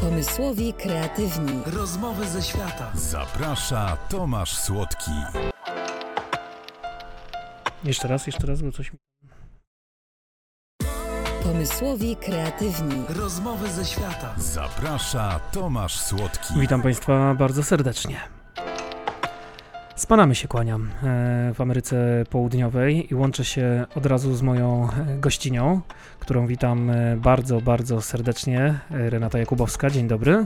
[0.00, 1.62] Pomysłowi kreatywni.
[1.66, 2.92] Rozmowy ze świata.
[2.94, 5.10] Zaprasza Tomasz Słodki.
[7.84, 8.98] Jeszcze raz, jeszcze raz, bo coś mi...
[11.42, 13.04] Pomysłowi kreatywni.
[13.08, 14.34] Rozmowy ze świata.
[14.38, 16.54] Zaprasza Tomasz Słodki.
[16.60, 18.39] Witam Państwa bardzo serdecznie.
[20.00, 24.88] Z Panamy się kłaniam e, w Ameryce Południowej i łączę się od razu z moją
[24.90, 25.80] e, gościnią,
[26.20, 28.78] którą witam e, bardzo, bardzo serdecznie.
[28.90, 30.44] Renata Jakubowska, dzień dobry.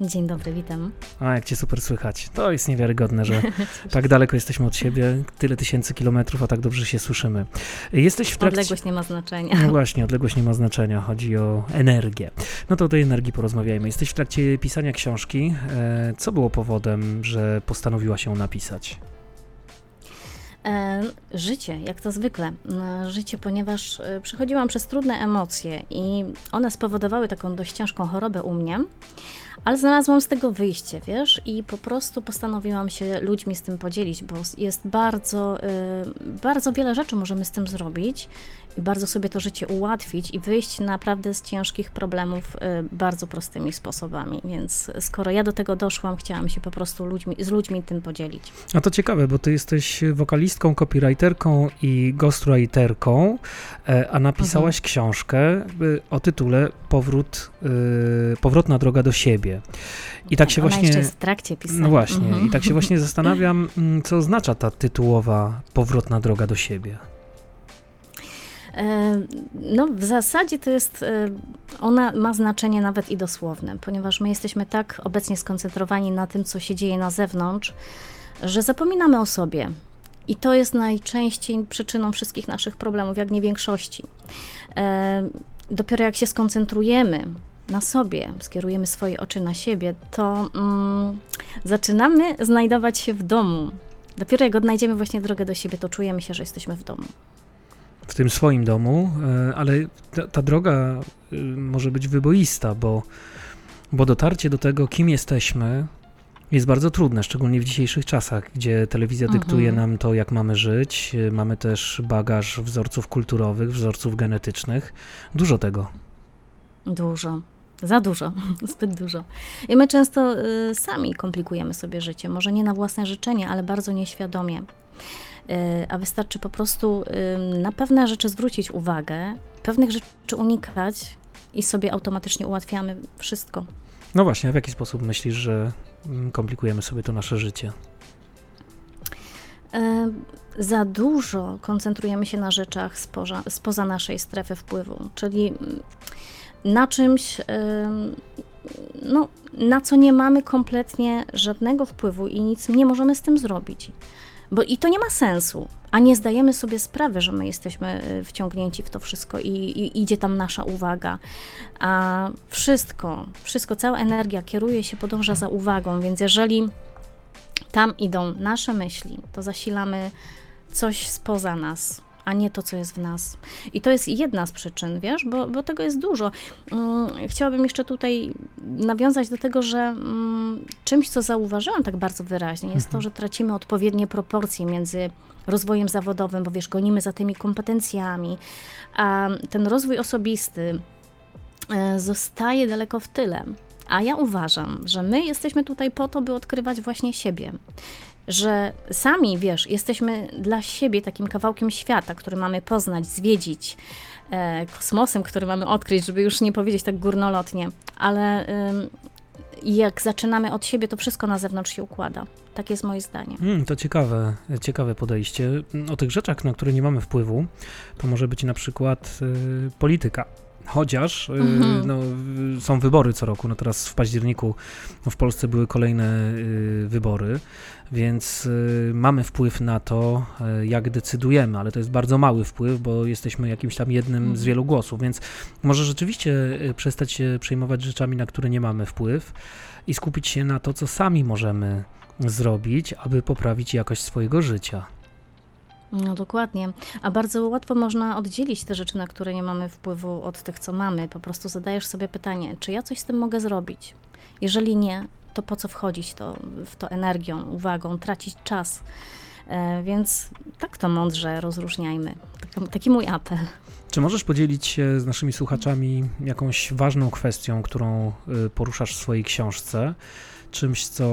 [0.00, 0.92] Dzień dobry, witam.
[1.20, 2.28] A, jak Cię super słychać.
[2.34, 3.42] To jest niewiarygodne, że
[3.90, 7.46] tak daleko jesteśmy od siebie, tyle tysięcy kilometrów, a tak dobrze się słyszymy.
[7.92, 8.60] Jesteś w trakcie...
[8.60, 9.56] Odległość nie ma znaczenia.
[9.62, 12.30] No właśnie, odległość nie ma znaczenia, chodzi o energię.
[12.70, 13.88] No to o tej energii porozmawiajmy.
[13.88, 15.54] Jesteś w trakcie pisania książki.
[15.70, 18.98] E, Co było powodem, że postanowiła się napisać?
[20.64, 21.02] E,
[21.34, 22.52] życie, jak to zwykle.
[23.04, 28.54] E, Życie, ponieważ przechodziłam przez trudne emocje i one spowodowały taką dość ciężką chorobę u
[28.54, 28.84] mnie,
[29.64, 34.24] ale znalazłam z tego wyjście, wiesz, i po prostu postanowiłam się ludźmi z tym podzielić,
[34.24, 36.04] bo jest bardzo, e,
[36.42, 38.28] bardzo wiele rzeczy możemy z tym zrobić
[38.78, 43.72] i bardzo sobie to życie ułatwić i wyjść naprawdę z ciężkich problemów e, bardzo prostymi
[43.72, 44.40] sposobami.
[44.44, 48.52] Więc skoro ja do tego doszłam, chciałam się po prostu ludźmi, z ludźmi tym podzielić.
[48.74, 53.38] A to ciekawe, bo ty jesteś wokalistką, copywriterką i ghostwriterką,
[53.88, 55.64] e, a napisałaś książkę e,
[56.10, 57.50] o tytule Powrót,
[58.40, 59.45] Powrotna droga do siebie.
[60.30, 60.82] I tak się Ona właśnie...
[60.86, 61.80] jeszcze jest w trakcie pisania.
[61.80, 62.46] No właśnie, Mhm.
[62.46, 66.98] i tak się właśnie zastanawiam, mm, co oznacza ta tytułowa Powrotna droga do siebie.
[68.74, 69.20] E,
[69.54, 71.28] No, w zasadzie to jest, e,
[71.80, 76.60] ona ma znaczenie nawet i dosłowne, ponieważ my jesteśmy tak obecnie skoncentrowani na tym, co
[76.60, 77.74] się dzieje na zewnątrz,
[78.42, 79.70] że zapominamy o sobie.
[80.28, 84.02] I to jest najczęściej przyczyną wszystkich naszych problemów, jak nie większości.
[84.76, 85.28] E,
[85.70, 87.24] Dopiero jak się skoncentrujemy
[87.68, 91.18] na sobie, skierujemy swoje oczy na siebie, to mm,
[91.64, 93.70] zaczynamy znajdować się w domu.
[94.18, 97.02] Dopiero jak odnajdziemy właśnie drogę do siebie, to czujemy się, że jesteśmy w domu.
[98.06, 99.10] w tym swoim domu,
[99.50, 99.72] e, ale
[100.14, 101.00] ta, ta droga
[101.32, 103.02] y, może być wyboista, bo,
[103.92, 105.86] bo dotarcie do tego, kim jesteśmy,
[106.52, 109.40] jest bardzo trudne, szczególnie w dzisiejszych czasach, gdzie telewizja Mhm.
[109.40, 111.10] dyktuje nam to, jak mamy żyć.
[111.14, 114.92] y, Mamy też bagaż wzorców kulturowych, wzorców genetycznych.
[115.34, 115.86] Dużo tego.
[116.86, 117.40] Dużo.
[117.82, 118.32] Za dużo,
[118.72, 119.24] zbyt dużo.
[119.68, 122.28] I my często y, sami komplikujemy sobie życie.
[122.28, 124.58] Może nie na własne życzenie, ale bardzo nieświadomie.
[124.60, 124.62] Y,
[125.88, 127.04] a wystarczy po prostu
[127.54, 131.16] y, na pewne rzeczy zwrócić uwagę, pewnych rzeczy unikać
[131.54, 133.64] i sobie automatycznie ułatwiamy wszystko.
[134.14, 135.72] No właśnie, a w jaki sposób myślisz, że
[136.06, 137.72] mm, komplikujemy sobie to nasze życie?
[139.74, 140.10] E,
[140.58, 145.80] Za dużo koncentrujemy się na rzeczach spoza, spoza naszej strefy wpływu, czyli mm,
[146.64, 147.40] na czymś,
[149.02, 153.92] no, na co nie mamy kompletnie żadnego wpływu i nic nie możemy z tym zrobić.
[154.50, 158.24] Bo i to nie ma sensu, a nie zdajemy sobie sprawy, że my jesteśmy e,
[158.24, 161.18] wciągnięci w to wszystko i, i idzie tam nasza uwaga.
[161.80, 166.68] A wszystko, wszystko, cała energia kieruje się, podąża za uwagą, więc jeżeli
[167.72, 170.10] tam idą nasze myśli, to zasilamy
[170.72, 173.36] coś spoza nas, a nie to, co jest w nas.
[173.72, 176.30] I to jest jedna z przyczyn, wiesz, bo, bo tego jest dużo.
[176.72, 178.32] Mm, Chciałabym jeszcze tutaj
[178.66, 183.54] nawiązać do tego, że mm, czymś, co zauważyłam tak bardzo wyraźnie, jest to, że tracimy
[183.54, 185.10] odpowiednie proporcje między
[185.46, 188.38] rozwojem zawodowym, bo wiesz, gonimy za tymi kompetencjami,
[188.96, 190.80] a ten rozwój osobisty
[191.70, 193.44] e, zostaje daleko w tyle.
[193.88, 197.52] A ja uważam, że my jesteśmy tutaj po to, by odkrywać właśnie siebie.
[198.28, 203.76] Że sami, wiesz, jesteśmy dla siebie takim kawałkiem świata, który mamy poznać, zwiedzić,
[204.30, 208.46] e, kosmosem, który mamy odkryć, żeby już nie powiedzieć tak górnolotnie, ale
[209.62, 212.26] jak zaczynamy od siebie, to wszystko na zewnątrz się układa.
[212.54, 213.36] Tak jest moje zdanie.
[213.36, 215.50] Hmm, to ciekawe, ciekawe podejście.
[215.92, 217.46] O tych rzeczach, na które nie mamy wpływu,
[217.98, 220.24] to może być na przykład y, polityka.
[220.66, 221.86] Chociaż y, Mhm.
[221.86, 222.00] no,
[222.60, 224.54] są wybory co roku, no teraz w październiku
[225.10, 227.40] w Polsce były kolejne y, wybory,
[227.92, 230.26] więc y, mamy wpływ na to,
[230.62, 234.46] jak decydujemy, ale to jest bardzo mały wpływ, bo jesteśmy jakimś tam jednym z Mhm.
[234.46, 235.20] wielu głosów, więc
[235.62, 236.34] może rzeczywiście
[236.76, 239.32] przestać się przejmować rzeczami, na które nie mamy wpływ
[239.86, 241.84] i skupić się na to, co sami możemy
[242.20, 244.86] zrobić, aby poprawić jakość swojego życia.
[245.92, 246.72] No dokładnie.
[247.02, 250.72] A bardzo łatwo można oddzielić te rzeczy, na które nie mamy wpływu, od tych, co
[250.72, 251.08] mamy.
[251.08, 253.94] Po prostu zadajesz sobie pytanie, czy ja coś z tym mogę zrobić?
[254.40, 256.36] Jeżeli nie, to po co wchodzić to,
[256.66, 258.80] w to energią, uwagą, tracić czas?
[259.48, 260.28] E, więc
[260.58, 262.14] tak to mądrze rozróżniajmy.
[262.40, 263.38] Taki, taki mój apel.
[263.90, 268.12] Czy możesz podzielić się z naszymi słuchaczami jakąś ważną kwestią, którą
[268.46, 269.94] y, poruszasz w swojej książce?
[270.56, 271.04] Czymś, co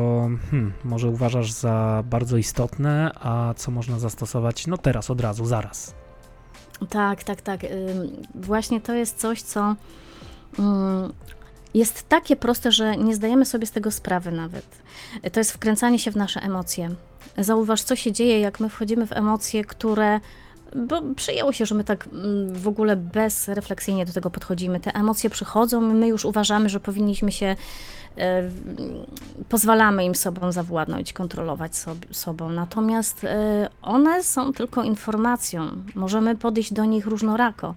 [0.51, 5.93] hmm, może uważasz za bardzo istotne, a co można zastosować no teraz, od razu, zaraz?
[6.89, 7.61] Tak, tak, tak.
[8.35, 9.75] Właśnie to jest coś, co
[10.59, 11.13] ym,
[11.73, 14.65] jest takie proste, że nie zdajemy sobie z tego sprawy nawet.
[15.31, 16.89] To jest wkręcanie się w nasze emocje.
[17.37, 20.19] Zauważ, co się dzieje, jak my wchodzimy w emocje, które.
[20.75, 24.79] Bo przyjęło się, że my tak mm, w ogóle bezrefleksyjnie do tego podchodzimy.
[24.79, 27.55] Te emocje przychodzą, my już uważamy, że powinniśmy się
[29.49, 32.49] pozwalamy im sobą zawładnąć, kontrolować sob- sobą.
[32.49, 35.67] Natomiast e, one są tylko informacją.
[35.95, 37.75] Możemy podejść do nich różnorako.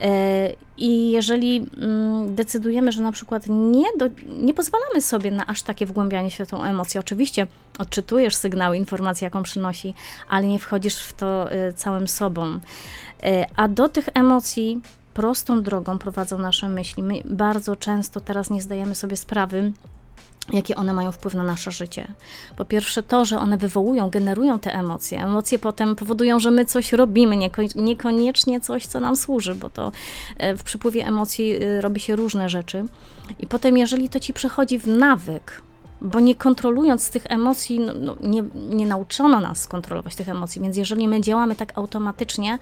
[0.00, 4.08] E, I jeżeli mm, decydujemy, że na przykład nie, do,
[4.38, 7.46] nie pozwalamy sobie na aż takie wgłębianie się w tą emocję, oczywiście
[7.78, 9.94] odczytujesz sygnały, informacje, jaką przynosi,
[10.28, 12.60] ale nie wchodzisz w to e, całym sobą.
[13.56, 14.80] A do tych emocji
[15.16, 17.02] prostą drogą prowadzą nasze myśli.
[17.02, 19.72] My bardzo często teraz nie zdajemy sobie sprawy,
[20.52, 22.08] jakie one mają wpływ na nasze życie.
[22.56, 25.22] Po pierwsze to, że one wywołują, generują te emocje.
[25.24, 29.92] Emocje potem powodują, że my coś robimy, nieko- niekoniecznie coś, co nam służy, bo to
[30.38, 32.84] e, w przypływie emocji e, robi się różne rzeczy.
[33.38, 35.62] I potem, jeżeli to ci przechodzi w nawyk,
[36.00, 40.76] bo nie kontrolując tych emocji, no, no, nie, nie nauczono nas kontrolować tych emocji, więc
[40.76, 42.58] jeżeli my działamy tak automatycznie,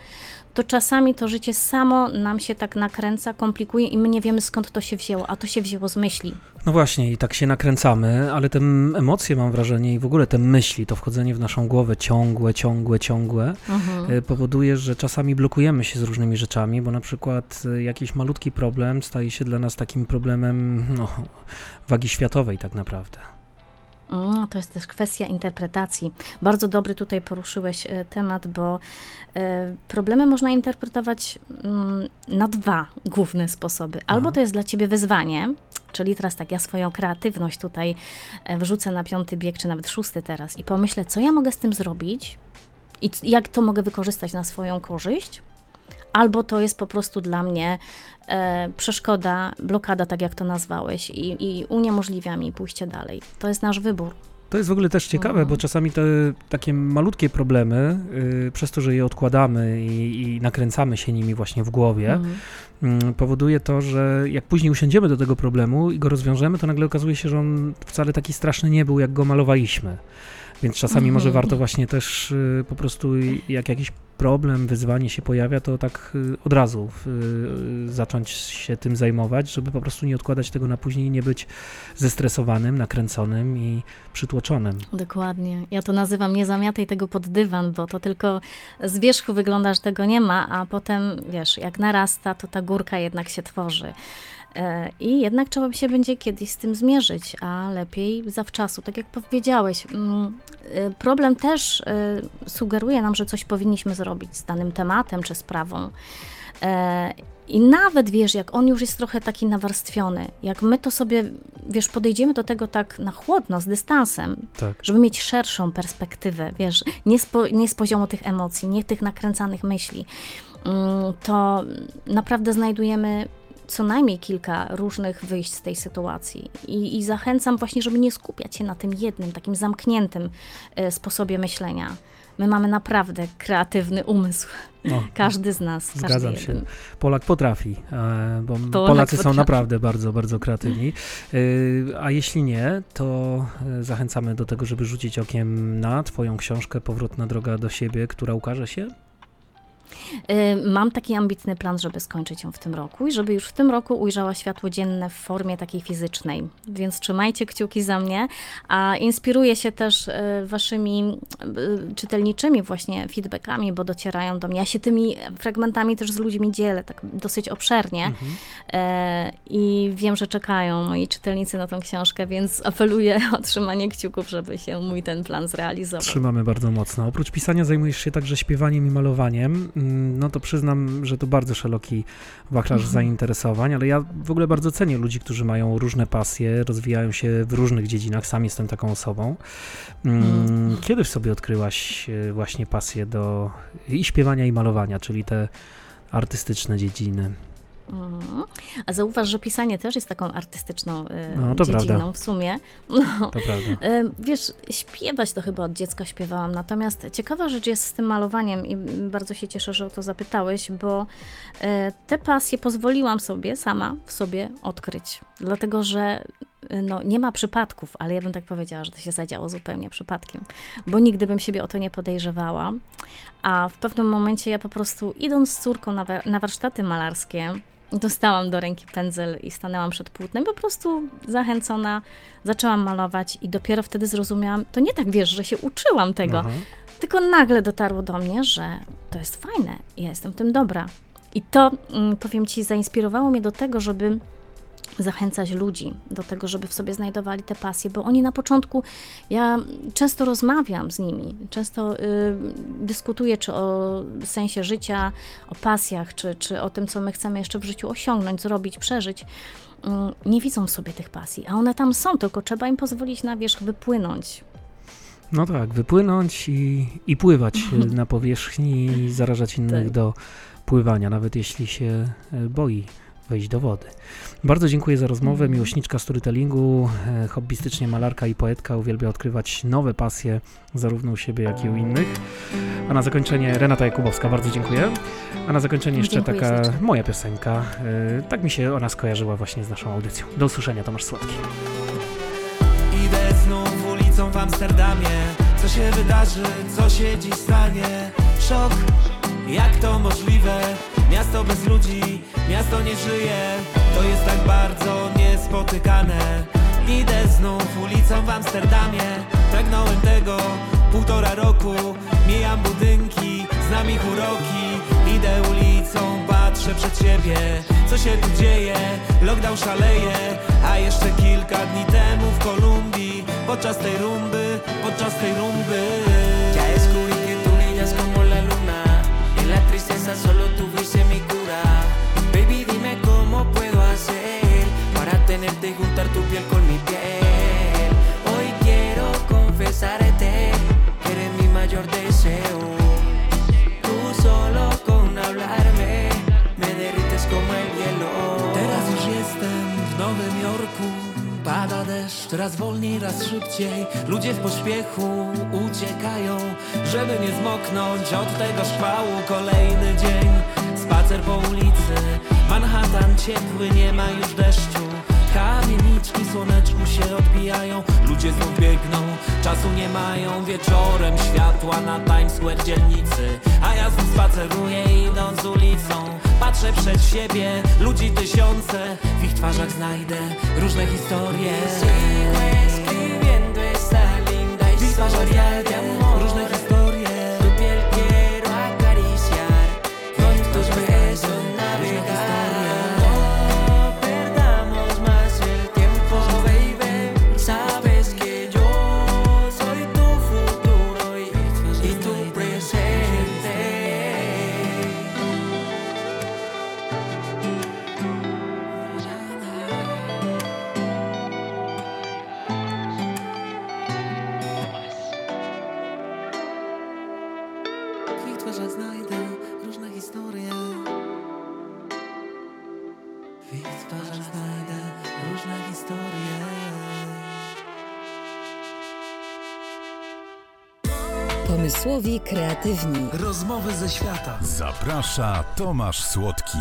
[0.54, 4.70] to czasami to życie samo nam się tak nakręca, komplikuje i my nie wiemy skąd
[4.70, 6.34] to się wzięło, a to się wzięło z myśli.
[6.66, 8.58] No właśnie, i tak się nakręcamy, ale te
[8.98, 12.98] emocje, mam wrażenie, i w ogóle te myśli, to wchodzenie w naszą głowę ciągłe, ciągłe,
[12.98, 13.54] ciągłe,
[14.10, 18.52] y, powoduje, że czasami blokujemy się z różnymi rzeczami, bo na przykład y, jakiś malutki
[18.52, 21.08] problem staje się dla nas takim problemem no,
[21.88, 23.33] wagi światowej tak naprawdę.
[24.50, 26.12] To jest też kwestia interpretacji.
[26.42, 28.78] Bardzo dobry tutaj poruszyłeś e, temat, bo
[29.36, 34.00] e, problemy można interpretować mm, na dwa główne sposoby.
[34.06, 35.54] Albo to jest dla ciebie wyzwanie,
[35.92, 37.94] czyli teraz tak, ja swoją kreatywność tutaj
[38.44, 41.58] e, wrzucę na piąty bieg, czy nawet szósty teraz i pomyślę, co ja mogę z
[41.58, 42.38] tym zrobić
[43.02, 45.42] i jak to mogę wykorzystać na swoją korzyść.
[46.12, 47.78] Albo to jest po prostu dla mnie
[48.28, 53.22] e, przeszkoda, blokada, tak jak to nazwałeś, i, i uniemożliwia mi pójście dalej.
[53.38, 54.14] To jest nasz wybór.
[54.50, 55.48] To jest w ogóle też ciekawe, Mhm.
[55.48, 56.02] bo czasami te
[56.48, 57.98] takie malutkie problemy,
[58.46, 62.34] y, przez to, że je odkładamy i, i nakręcamy się nimi właśnie w głowie, Mhm.
[62.82, 66.86] mm, powoduje to, że jak później usiądziemy do tego problemu i go rozwiążemy, to nagle
[66.86, 69.96] okazuje się, że on wcale taki straszny nie był, jak go malowaliśmy.
[70.62, 71.42] Więc czasami może Mhm.
[71.42, 73.16] warto właśnie też y, po prostu
[73.48, 76.90] jak jakiś problem, wyzwanie się pojawia, to tak y, od razu
[77.86, 81.22] y, zacząć się tym zajmować, żeby po prostu nie odkładać tego na później i nie
[81.22, 81.46] być
[81.96, 84.78] zestresowanym, nakręconym i przytłoczonym.
[84.92, 85.66] Dokładnie.
[85.70, 88.40] Ja to nazywam nie zamiataj tego pod dywan, bo to tylko
[88.84, 92.98] z wierzchu wygląda, że tego nie ma, a potem, wiesz, jak narasta, to ta górka
[92.98, 93.92] jednak się tworzy.
[94.56, 98.82] E, I jednak trzeba się będzie kiedyś z tym zmierzyć, a lepiej zawczasu.
[98.82, 100.38] Tak jak powiedziałeś, mm,
[100.70, 101.84] e, problem też e,
[102.46, 105.90] sugeruje nam, że coś powinniśmy zrobić z danym tematem czy sprawą.
[107.48, 111.24] I nawet wiesz, jak on już jest trochę taki nawarstwiony, jak my to sobie,
[111.66, 114.76] wiesz, podejdziemy do tego tak na chłodno, z dystansem, Tak.
[114.82, 119.02] żeby mieć szerszą perspektywę, wiesz, nie z, po, nie z poziomu tych emocji, nie tych
[119.02, 120.06] nakręcanych myśli,
[120.64, 121.64] mm, to
[122.06, 123.28] naprawdę znajdujemy
[123.66, 126.50] co najmniej kilka różnych wyjść z tej sytuacji.
[126.68, 130.30] I, I zachęcam właśnie, żeby nie skupiać się na tym jednym, takim zamkniętym
[130.76, 131.96] e, sposobie myślenia.
[132.38, 134.48] My mamy naprawdę kreatywny umysł.
[134.84, 135.96] No, Każdy z nas.
[135.98, 136.52] Zgadzam się.
[136.52, 136.64] jeden.
[136.98, 139.38] Polak potrafi, e, bo Polak Polacy są potrafi.
[139.38, 140.92] naprawdę bardzo, bardzo kreatywni.
[141.34, 143.46] E, A jeśli nie, to
[143.80, 148.66] zachęcamy do tego, żeby rzucić okiem na Twoją książkę Powrotna droga do siebie, która ukaże
[148.66, 148.88] się.
[150.30, 153.52] Y, Mam taki ambitny plan, żeby skończyć ją w tym roku i żeby już w
[153.52, 156.48] tym roku ujrzała światło dzienne w formie takiej fizycznej.
[156.68, 158.28] Więc trzymajcie kciuki za mnie,
[158.68, 160.12] a inspiruję się też y,
[160.44, 161.18] waszymi
[161.90, 164.58] y, czytelniczymi właśnie feedbackami, bo docierają do mnie.
[164.58, 168.12] Ja się tymi fragmentami też z ludźmi dzielę, tak dosyć obszernie
[168.72, 174.28] E, i wiem, że czekają moi czytelnicy na tą książkę, więc apeluję o trzymanie kciuków,
[174.30, 176.02] żeby się mój ten plan zrealizował.
[176.02, 177.06] Trzymamy bardzo mocno.
[177.06, 179.72] Oprócz pisania zajmujesz się także śpiewaniem i malowaniem.
[179.76, 182.04] Mm, No to przyznam, że to bardzo szeroki
[182.50, 182.92] wachlarz Mhm.
[182.92, 187.52] zainteresowań, ale ja w ogóle bardzo cenię ludzi, którzy mają różne pasje, rozwijają się w
[187.52, 188.26] różnych dziedzinach.
[188.26, 189.36] Sam jestem taką osobą.
[190.04, 190.76] Mm, Mhm.
[190.80, 193.50] Kiedy w sobie odkryłaś e, właśnie pasję do
[193.88, 195.48] i śpiewania, i malowania, czyli te
[196.10, 197.30] artystyczne dziedziny?
[198.86, 202.12] A zauważ, że pisanie też jest taką artystyczną y, No, dziedziną prawda.
[202.12, 202.58] w sumie.
[202.88, 203.86] No, To prawda.
[203.88, 208.66] y, wiesz, śpiewać to chyba od dziecka śpiewałam, natomiast ciekawa rzecz jest z tym malowaniem
[208.66, 208.76] i
[209.10, 211.02] bardzo się cieszę, że o to zapytałeś, bo
[211.62, 211.66] y,
[212.06, 216.24] te pasje pozwoliłam sobie sama w sobie odkryć, dlatego że
[216.72, 219.90] y, no, nie ma przypadków, ale ja bym tak powiedziała, że to się zadziało zupełnie
[219.90, 220.44] przypadkiem,
[220.86, 222.72] bo nigdy bym siebie o to nie podejrzewała.
[223.42, 227.54] A w pewnym momencie ja po prostu idąc z córką na, na warsztaty malarskie,
[227.94, 230.44] dostałam do ręki pędzel i stanęłam przed płótnem.
[230.44, 232.02] Po prostu zachęcona
[232.44, 236.50] zaczęłam malować i dopiero wtedy zrozumiałam, to nie tak wiesz, że się uczyłam tego, Aha.
[237.00, 238.78] tylko nagle dotarło do mnie, że
[239.10, 240.86] to jest fajne ja jestem w tym dobra.
[241.34, 244.18] I to, mm, powiem Ci, zainspirowało mnie do tego, żeby
[244.98, 248.82] zachęcać ludzi do tego, żeby w sobie znajdowali te pasje, bo oni na początku,
[249.30, 249.58] ja
[249.94, 252.02] często rozmawiam z nimi, często y,
[252.80, 255.12] dyskutuję czy o sensie życia,
[255.48, 259.24] o pasjach, czy, czy o tym, co my chcemy jeszcze w życiu osiągnąć, zrobić, przeżyć.
[259.84, 263.22] Mm, Nie widzą w sobie tych pasji, a one tam są, tylko trzeba im pozwolić
[263.22, 264.44] na wierzch wypłynąć.
[265.32, 269.90] No tak, wypłynąć i, i pływać y, na powierzchni i zarażać innych Tak.
[269.90, 270.14] do
[270.66, 272.84] pływania, nawet jeśli się y, boi
[273.30, 273.86] wejść do wody.
[274.44, 275.32] Bardzo dziękuję za rozmowę.
[275.44, 275.52] Mhm.
[275.52, 276.90] Miłośniczka storytellingu,
[277.24, 280.40] e, hobbystycznie malarka i poetka, uwielbia odkrywać nowe pasje
[280.74, 282.08] zarówno u siebie, jak i u innych.
[282.88, 284.90] A na zakończenie Renata Jakubowska, bardzo dziękuję.
[285.48, 286.86] A na zakończenie jeszcze Dziękuję taka serdecznie.
[286.86, 287.62] moja piosenka.
[288.18, 290.26] E, Tak mi się ona skojarzyła właśnie z naszą audycją.
[290.36, 291.34] Do usłyszenia, Tomasz Słodki.
[293.06, 295.08] Idę znów ulicą w Amsterdamie
[295.62, 296.42] Co się wydarzy,
[296.76, 298.72] co się dziś stanie Szok,
[299.48, 300.60] jak to możliwe
[301.10, 303.40] Miasto bez ludzi, miasto nie żyje.
[303.96, 306.44] To jest tak bardzo niespotykane.
[306.88, 309.08] Idę znów ulicą w Amsterdamie.
[309.50, 310.36] Pragnąłem tego
[310.92, 311.74] półtora roku.
[312.28, 314.66] Mijam budynki, znam ich uroki.
[315.16, 317.36] Idę ulicą, patrzę przed siebie.
[317.90, 318.74] Co się tu dzieje?
[319.22, 320.38] Lockdown szaleje.
[320.70, 325.82] A jeszcze kilka dni temu w Kolumbii Podczas tej rumby, podczas tej rumby.
[326.56, 329.02] Ya descubrí que tú brillas como la luna.
[329.38, 330.64] En la tristeza solo tú
[335.44, 337.90] tenerte y juntar tu piel con mi piel.
[338.30, 340.52] Hoy quiero confesarte
[341.02, 342.58] que eres mi mayor deseo.
[343.82, 346.08] Tú solo con hablarme
[346.56, 348.52] me derrites como el hielo.
[348.54, 350.88] Teraz już jestem w Nowym Jorku
[351.44, 356.36] Pada deszcz, raz wolniej, raz szybciej Ludzie w pośpiechu uciekają
[356.92, 360.28] Żeby nie zmoknąć od tego szkłału Kolejny dzień,
[360.76, 361.96] spacer po ulicy
[362.50, 368.98] Manhattan ciepły, nie ma już deszczu Kamieniczki słoneczku się odbijają Ludzie znów biegną,
[369.44, 376.18] czasu nie mają Wieczorem światła na Times Square dzielnicy A ja znów spaceruję idąc ulicą
[376.40, 380.16] Patrzę przed siebie, ludzi tysiące W ich twarzach znajdę
[380.60, 385.93] różne historie Sigo escribiendo esta linda historia de amor.
[418.54, 419.16] Twarzach znajdę
[419.64, 420.50] różne historie
[423.50, 424.78] W ich twarzach znajdę
[425.32, 426.34] różne historie
[431.46, 433.08] Pomysłowi kreatywni.
[433.12, 436.58] Rozmowy ze świata Zaprasza Tomasz Słodki.